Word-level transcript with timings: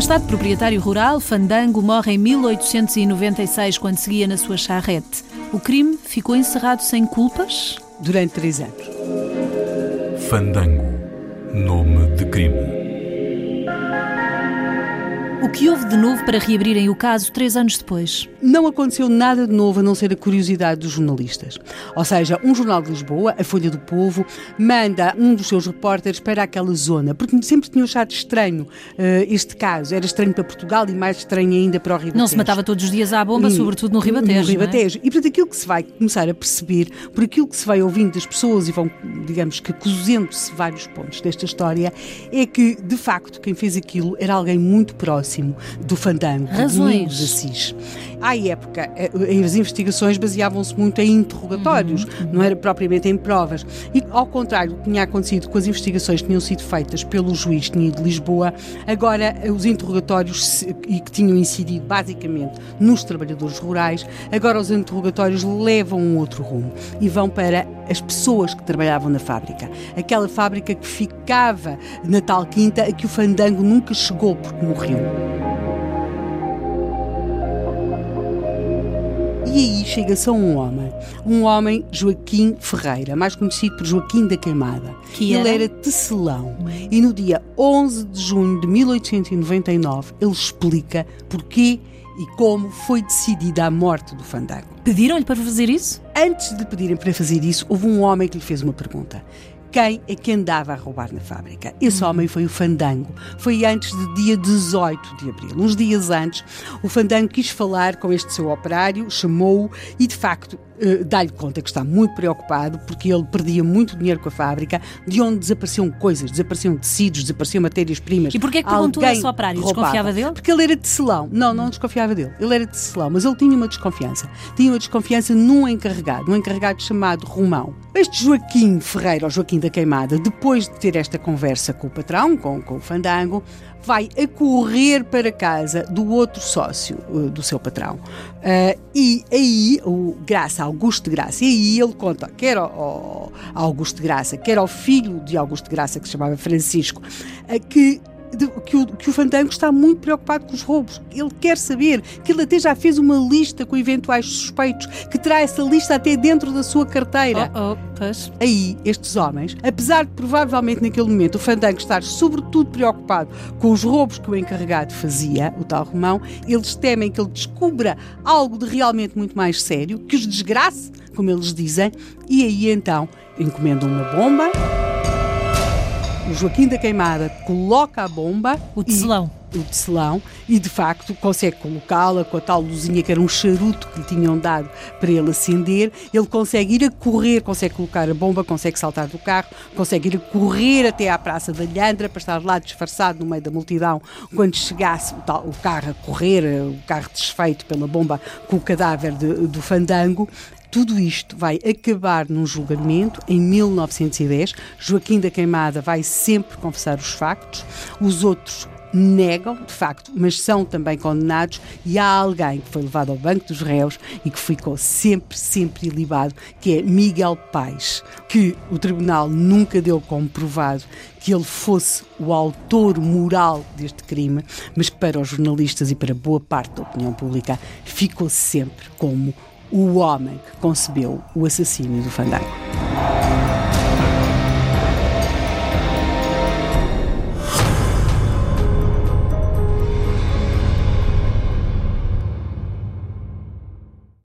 abastado 0.00 0.26
proprietário 0.28 0.80
rural, 0.80 1.20
Fandango 1.20 1.82
morre 1.82 2.14
em 2.14 2.18
1896 2.18 3.76
quando 3.76 3.98
seguia 3.98 4.26
na 4.26 4.38
sua 4.38 4.56
charrete. 4.56 5.22
O 5.52 5.60
crime 5.60 5.98
ficou 6.02 6.34
encerrado 6.34 6.80
sem 6.80 7.04
culpas? 7.04 7.76
Durante 8.00 8.32
três 8.32 8.60
anos. 8.60 8.88
Fandango. 10.30 10.86
Nome 11.52 12.16
de 12.16 12.24
crime. 12.24 12.79
O 15.42 15.48
que 15.48 15.70
houve 15.70 15.86
de 15.86 15.96
novo 15.96 16.22
para 16.26 16.38
reabrirem 16.38 16.90
o 16.90 16.94
caso 16.94 17.32
três 17.32 17.56
anos 17.56 17.78
depois? 17.78 18.28
Não 18.42 18.66
aconteceu 18.66 19.08
nada 19.08 19.46
de 19.46 19.52
novo 19.54 19.80
a 19.80 19.82
não 19.82 19.94
ser 19.94 20.12
a 20.12 20.16
curiosidade 20.16 20.80
dos 20.80 20.92
jornalistas. 20.92 21.58
Ou 21.96 22.04
seja, 22.04 22.38
um 22.44 22.54
jornal 22.54 22.82
de 22.82 22.90
Lisboa, 22.90 23.34
a 23.38 23.42
Folha 23.42 23.70
do 23.70 23.78
Povo, 23.78 24.26
manda 24.58 25.14
um 25.18 25.34
dos 25.34 25.48
seus 25.48 25.66
repórteres 25.66 26.20
para 26.20 26.42
aquela 26.42 26.74
zona, 26.74 27.14
porque 27.14 27.40
sempre 27.42 27.70
tinham 27.70 27.84
achado 27.84 28.10
estranho 28.10 28.64
uh, 28.64 29.26
este 29.30 29.56
caso. 29.56 29.94
Era 29.94 30.04
estranho 30.04 30.34
para 30.34 30.44
Portugal 30.44 30.84
e 30.86 30.92
mais 30.92 31.16
estranho 31.16 31.52
ainda 31.52 31.80
para 31.80 31.94
o 31.94 31.96
Ribatejo. 31.96 32.18
Não 32.18 32.28
se 32.28 32.36
matava 32.36 32.62
todos 32.62 32.84
os 32.84 32.90
dias 32.90 33.14
à 33.14 33.24
bomba, 33.24 33.48
hum, 33.48 33.50
sobretudo 33.50 33.94
no 33.94 33.98
Ribatejo. 33.98 34.40
No 34.40 34.46
Ribatejo. 34.46 34.98
É? 34.98 35.06
E 35.06 35.10
portanto, 35.10 35.28
aquilo 35.28 35.46
que 35.46 35.56
se 35.56 35.66
vai 35.66 35.82
começar 35.82 36.28
a 36.28 36.34
perceber, 36.34 36.90
por 37.14 37.24
aquilo 37.24 37.48
que 37.48 37.56
se 37.56 37.66
vai 37.66 37.80
ouvindo 37.80 38.12
das 38.12 38.26
pessoas 38.26 38.68
e 38.68 38.72
vão, 38.72 38.90
digamos 39.26 39.58
que, 39.58 39.72
cozendo-se 39.72 40.52
vários 40.52 40.86
pontos 40.86 41.22
desta 41.22 41.46
história, 41.46 41.90
é 42.30 42.44
que, 42.44 42.76
de 42.82 42.96
facto, 42.98 43.40
quem 43.40 43.54
fez 43.54 43.74
aquilo 43.74 44.14
era 44.20 44.34
alguém 44.34 44.58
muito 44.58 44.94
próximo 44.96 45.29
próximo 45.30 45.56
do 45.86 45.96
fandango, 45.96 46.46
Razões. 46.46 47.16
de 47.16 47.24
Assis. 47.24 47.74
À 48.20 48.36
época, 48.36 48.90
eh, 48.96 49.10
as 49.44 49.54
investigações 49.54 50.18
baseavam-se 50.18 50.76
muito 50.76 51.00
em 51.00 51.12
interrogatórios, 51.12 52.04
uhum, 52.04 52.32
não 52.32 52.42
era 52.42 52.54
propriamente 52.54 53.08
em 53.08 53.16
provas. 53.16 53.64
E, 53.94 54.02
ao 54.10 54.26
contrário 54.26 54.72
do 54.72 54.78
que 54.78 54.84
tinha 54.84 55.04
acontecido 55.04 55.48
com 55.48 55.56
as 55.56 55.66
investigações 55.66 56.20
que 56.20 56.26
tinham 56.26 56.40
sido 56.40 56.62
feitas 56.62 57.02
pelo 57.02 57.34
juiz 57.34 57.70
de 57.70 58.02
Lisboa, 58.02 58.52
agora 58.86 59.36
eh, 59.42 59.50
os 59.50 59.64
interrogatórios 59.64 60.62
e 60.62 61.00
que 61.00 61.10
tinham 61.10 61.36
incidido 61.36 61.86
basicamente 61.86 62.58
nos 62.78 63.04
trabalhadores 63.04 63.58
rurais, 63.58 64.06
agora 64.30 64.58
os 64.60 64.70
interrogatórios 64.70 65.44
levam 65.44 66.00
um 66.00 66.18
outro 66.18 66.42
rumo 66.42 66.72
e 67.00 67.08
vão 67.08 67.28
para 67.28 67.66
as 67.90 68.00
pessoas 68.00 68.54
que 68.54 68.62
trabalhavam 68.62 69.10
na 69.10 69.18
fábrica. 69.18 69.68
Aquela 69.96 70.28
fábrica 70.28 70.74
que 70.74 70.86
ficava 70.86 71.78
na 72.04 72.20
tal 72.20 72.46
quinta 72.46 72.84
a 72.84 72.92
que 72.92 73.04
o 73.04 73.08
fandango 73.08 73.62
nunca 73.62 73.92
chegou 73.92 74.36
porque 74.36 74.64
morreu. 74.64 74.98
E 79.52 79.52
aí 79.52 79.84
chega-se 79.84 80.28
a 80.28 80.32
um 80.32 80.56
homem, 80.56 80.92
um 81.26 81.42
homem 81.42 81.84
Joaquim 81.90 82.54
Ferreira, 82.60 83.16
mais 83.16 83.34
conhecido 83.34 83.76
por 83.76 83.84
Joaquim 83.84 84.28
da 84.28 84.36
Queimada. 84.36 84.94
Que 85.12 85.32
ele 85.32 85.48
era 85.48 85.68
tecelão 85.68 86.56
e 86.88 87.00
no 87.00 87.12
dia 87.12 87.42
11 87.58 88.04
de 88.04 88.20
junho 88.22 88.60
de 88.60 88.68
1899 88.68 90.14
ele 90.20 90.30
explica 90.30 91.04
porquê 91.28 91.80
e 92.20 92.26
como 92.36 92.70
foi 92.70 93.00
decidida 93.00 93.64
a 93.64 93.70
morte 93.70 94.14
do 94.14 94.22
Fandango. 94.22 94.68
Pediram-lhe 94.84 95.24
para 95.24 95.36
fazer 95.36 95.70
isso? 95.70 96.02
Antes 96.14 96.54
de 96.54 96.66
pedirem 96.66 96.96
para 96.96 97.14
fazer 97.14 97.42
isso, 97.42 97.64
houve 97.66 97.86
um 97.86 98.02
homem 98.02 98.28
que 98.28 98.36
lhe 98.36 98.44
fez 98.44 98.62
uma 98.62 98.74
pergunta 98.74 99.24
quem 99.70 100.00
é 100.08 100.14
que 100.14 100.32
andava 100.32 100.72
a 100.72 100.76
roubar 100.76 101.12
na 101.12 101.20
fábrica. 101.20 101.72
Esse 101.80 102.02
homem 102.02 102.26
foi 102.26 102.44
o 102.44 102.48
Fandango. 102.48 103.14
Foi 103.38 103.64
antes 103.64 103.92
do 103.92 104.14
dia 104.14 104.36
18 104.36 105.16
de 105.16 105.30
abril. 105.30 105.50
Uns 105.56 105.76
dias 105.76 106.10
antes, 106.10 106.44
o 106.82 106.88
Fandango 106.88 107.28
quis 107.28 107.48
falar 107.50 107.96
com 107.96 108.12
este 108.12 108.32
seu 108.32 108.50
operário, 108.50 109.08
chamou-o 109.10 109.70
e, 109.98 110.06
de 110.06 110.16
facto, 110.16 110.58
uh, 110.82 111.04
dá-lhe 111.04 111.30
conta 111.30 111.60
que 111.62 111.68
está 111.68 111.84
muito 111.84 112.14
preocupado 112.14 112.78
porque 112.86 113.12
ele 113.12 113.24
perdia 113.24 113.62
muito 113.62 113.96
dinheiro 113.96 114.20
com 114.20 114.28
a 114.28 114.32
fábrica, 114.32 114.80
de 115.06 115.20
onde 115.20 115.38
desapareciam 115.38 115.90
coisas, 115.90 116.30
desapareciam 116.30 116.76
tecidos, 116.76 117.22
desapareciam 117.22 117.62
matérias-primas. 117.62 118.34
E 118.34 118.38
porquê 118.38 118.62
que 118.62 118.68
perguntou 118.68 119.02
seu 119.14 119.28
operário? 119.28 119.62
Desconfiava 119.62 120.12
dele? 120.12 120.32
Porque 120.32 120.50
ele 120.50 120.64
era 120.64 120.76
tecelão. 120.76 121.28
Não, 121.30 121.52
não 121.52 121.68
desconfiava 121.68 122.14
dele. 122.14 122.32
Ele 122.40 122.54
era 122.54 122.66
tecelão, 122.66 123.10
mas 123.10 123.24
ele 123.24 123.36
tinha 123.36 123.56
uma 123.56 123.68
desconfiança. 123.68 124.28
Tinha 124.56 124.70
uma 124.72 124.78
desconfiança 124.78 125.34
num 125.34 125.68
encarregado, 125.68 126.30
um 126.30 126.36
encarregado 126.36 126.82
chamado 126.82 127.26
Romão. 127.26 127.74
Este 127.94 128.24
Joaquim 128.24 128.80
Ferreira, 128.80 129.26
ou 129.26 129.30
Joaquim 129.30 129.58
da 129.58 129.68
Queimada, 129.68 130.18
depois 130.18 130.68
de 130.68 130.78
ter 130.78 130.96
esta 130.96 131.18
conversa 131.18 131.72
com 131.72 131.88
o 131.88 131.90
patrão, 131.90 132.36
com, 132.36 132.60
com 132.62 132.76
o 132.76 132.80
Fandango, 132.80 133.42
vai 133.82 134.08
a 134.16 134.26
correr 134.28 135.04
para 135.04 135.32
casa 135.32 135.84
do 135.84 136.10
outro 136.10 136.40
sócio 136.40 136.98
uh, 137.08 137.30
do 137.30 137.42
seu 137.42 137.58
patrão. 137.58 137.94
Uh, 137.96 138.78
e 138.94 139.24
aí, 139.32 139.80
o 139.84 140.16
Graça, 140.26 140.64
Augusto 140.64 141.04
de 141.04 141.16
Graça, 141.16 141.44
e 141.44 141.48
aí 141.48 141.80
ele 141.80 141.94
conta, 141.94 142.28
quer 142.28 142.56
ao, 142.56 143.32
ao 143.54 143.64
Augusto 143.64 143.96
de 143.96 144.02
Graça, 144.02 144.36
quer 144.36 144.58
ao 144.58 144.66
filho 144.66 145.20
de 145.20 145.36
Augusto 145.36 145.64
de 145.64 145.70
Graça, 145.70 145.98
que 145.98 146.06
se 146.06 146.12
chamava 146.12 146.36
Francisco, 146.36 147.02
uh, 147.02 147.66
que 147.68 148.00
de, 148.36 148.46
que, 148.48 148.76
o, 148.76 148.86
que 148.86 149.10
o 149.10 149.12
Fandango 149.12 149.50
está 149.50 149.72
muito 149.72 150.00
preocupado 150.00 150.46
com 150.46 150.54
os 150.54 150.62
roubos. 150.62 151.00
Ele 151.12 151.30
quer 151.40 151.56
saber, 151.56 152.00
que 152.00 152.32
ele 152.32 152.42
até 152.42 152.58
já 152.58 152.74
fez 152.74 152.98
uma 152.98 153.16
lista 153.16 153.66
com 153.66 153.76
eventuais 153.76 154.26
suspeitos, 154.26 154.86
que 155.10 155.18
terá 155.18 155.40
essa 155.40 155.62
lista 155.62 155.94
até 155.94 156.16
dentro 156.16 156.52
da 156.52 156.62
sua 156.62 156.86
carteira. 156.86 157.50
Oh, 157.54 157.72
oh, 157.72 157.76
pois. 157.96 158.32
Aí, 158.40 158.76
estes 158.84 159.16
homens, 159.16 159.56
apesar 159.62 160.04
de 160.04 160.12
provavelmente 160.12 160.82
naquele 160.82 161.08
momento 161.08 161.36
o 161.36 161.38
Fandango 161.38 161.78
estar 161.78 162.02
sobretudo 162.02 162.70
preocupado 162.70 163.30
com 163.58 163.70
os 163.70 163.82
roubos 163.82 164.18
que 164.18 164.30
o 164.30 164.36
encarregado 164.36 164.92
fazia, 164.92 165.54
o 165.58 165.64
tal 165.64 165.84
Romão, 165.84 166.20
eles 166.46 166.74
temem 166.74 167.10
que 167.10 167.20
ele 167.20 167.30
descubra 167.30 167.96
algo 168.24 168.58
de 168.58 168.66
realmente 168.66 169.16
muito 169.16 169.36
mais 169.36 169.62
sério, 169.62 169.98
que 169.98 170.16
os 170.16 170.26
desgrace, 170.26 170.90
como 171.14 171.30
eles 171.30 171.52
dizem, 171.52 171.92
e 172.28 172.44
aí 172.44 172.70
então 172.70 173.08
encomendam 173.38 173.88
uma 173.88 174.04
bomba 174.12 174.50
o 176.30 176.34
Joaquim 176.34 176.68
da 176.68 176.78
Queimada 176.78 177.28
coloca 177.44 178.04
a 178.04 178.08
bomba. 178.08 178.56
O 178.76 178.84
tecelão. 178.84 179.28
E, 179.52 179.58
o 179.58 179.64
tecelão, 179.64 180.22
e 180.48 180.60
de 180.60 180.68
facto 180.68 181.12
consegue 181.14 181.56
colocá-la 181.56 182.24
com 182.24 182.36
a 182.36 182.40
tal 182.40 182.60
luzinha 182.60 183.02
que 183.02 183.10
era 183.10 183.20
um 183.20 183.26
charuto 183.26 183.88
que 183.88 183.98
lhe 183.98 184.04
tinham 184.04 184.38
dado 184.38 184.70
para 185.00 185.10
ele 185.10 185.28
acender. 185.28 185.90
Ele 186.14 186.26
consegue 186.26 186.76
ir 186.76 186.84
a 186.84 186.90
correr, 186.90 187.40
consegue 187.40 187.74
colocar 187.74 188.08
a 188.08 188.14
bomba, 188.14 188.44
consegue 188.44 188.78
saltar 188.78 189.08
do 189.08 189.18
carro, 189.18 189.48
consegue 189.74 190.08
ir 190.08 190.16
a 190.16 190.20
correr 190.20 190.86
até 190.86 191.10
à 191.10 191.18
Praça 191.18 191.52
da 191.52 191.64
Lhandra 191.64 192.08
para 192.08 192.20
estar 192.20 192.44
lá 192.44 192.60
disfarçado 192.60 193.18
no 193.18 193.26
meio 193.28 193.42
da 193.42 193.50
multidão. 193.50 194.00
Quando 194.36 194.54
chegasse 194.54 195.12
o, 195.14 195.18
tal, 195.22 195.40
o 195.44 195.52
carro 195.60 195.90
a 195.90 195.94
correr, 196.06 196.44
o 196.62 196.78
carro 196.86 197.10
desfeito 197.12 197.66
pela 197.66 197.88
bomba 197.88 198.20
com 198.46 198.56
o 198.56 198.60
cadáver 198.60 199.12
de, 199.12 199.48
do 199.48 199.60
fandango, 199.60 200.28
tudo 200.70 200.98
isto 200.98 201.36
vai 201.36 201.58
acabar 201.68 202.28
num 202.28 202.46
julgamento 202.46 203.20
em 203.26 203.40
1910. 203.40 204.54
Joaquim 204.78 205.18
da 205.18 205.30
Queimada 205.30 205.80
vai 205.80 206.02
sempre 206.02 206.56
confessar 206.58 206.98
os 206.98 207.12
factos, 207.12 207.64
os 208.00 208.22
outros 208.22 208.68
negam, 208.92 209.54
de 209.54 209.72
facto, 209.72 210.12
mas 210.14 210.40
são 210.40 210.64
também 210.64 210.98
condenados 210.98 211.60
e 211.84 211.98
há 211.98 212.06
alguém 212.06 212.60
que 212.60 212.68
foi 212.70 212.82
levado 212.82 213.10
ao 213.10 213.16
banco 213.16 213.46
dos 213.46 213.60
réus 213.60 213.98
e 214.24 214.30
que 214.30 214.38
ficou 214.38 214.76
sempre, 214.76 215.38
sempre 215.38 215.88
ilibado, 215.88 216.34
que 216.60 216.78
é 216.78 216.82
Miguel 216.82 217.36
Paes, 217.36 218.02
que 218.28 218.56
o 218.70 218.78
tribunal 218.78 219.28
nunca 219.28 219.80
deu 219.80 220.00
como 220.00 220.28
provado 220.28 220.84
que 221.20 221.32
ele 221.32 221.44
fosse 221.44 222.02
o 222.18 222.32
autor 222.32 222.98
moral 222.98 223.64
deste 223.76 224.02
crime, 224.04 224.42
mas 224.74 224.88
que 224.88 224.96
para 224.96 225.20
os 225.20 225.28
jornalistas 225.28 225.90
e 225.90 225.94
para 225.94 226.14
boa 226.14 226.40
parte 226.40 226.74
da 226.74 226.82
opinião 226.82 227.12
pública 227.12 227.58
ficou 227.84 228.28
sempre 228.28 228.88
como 228.98 229.34
o 229.70 229.96
homem 229.96 230.38
que 230.38 230.56
concebeu 230.58 231.20
o 231.34 231.46
assassínio 231.46 232.02
do 232.02 232.10
Fandango. 232.10 232.46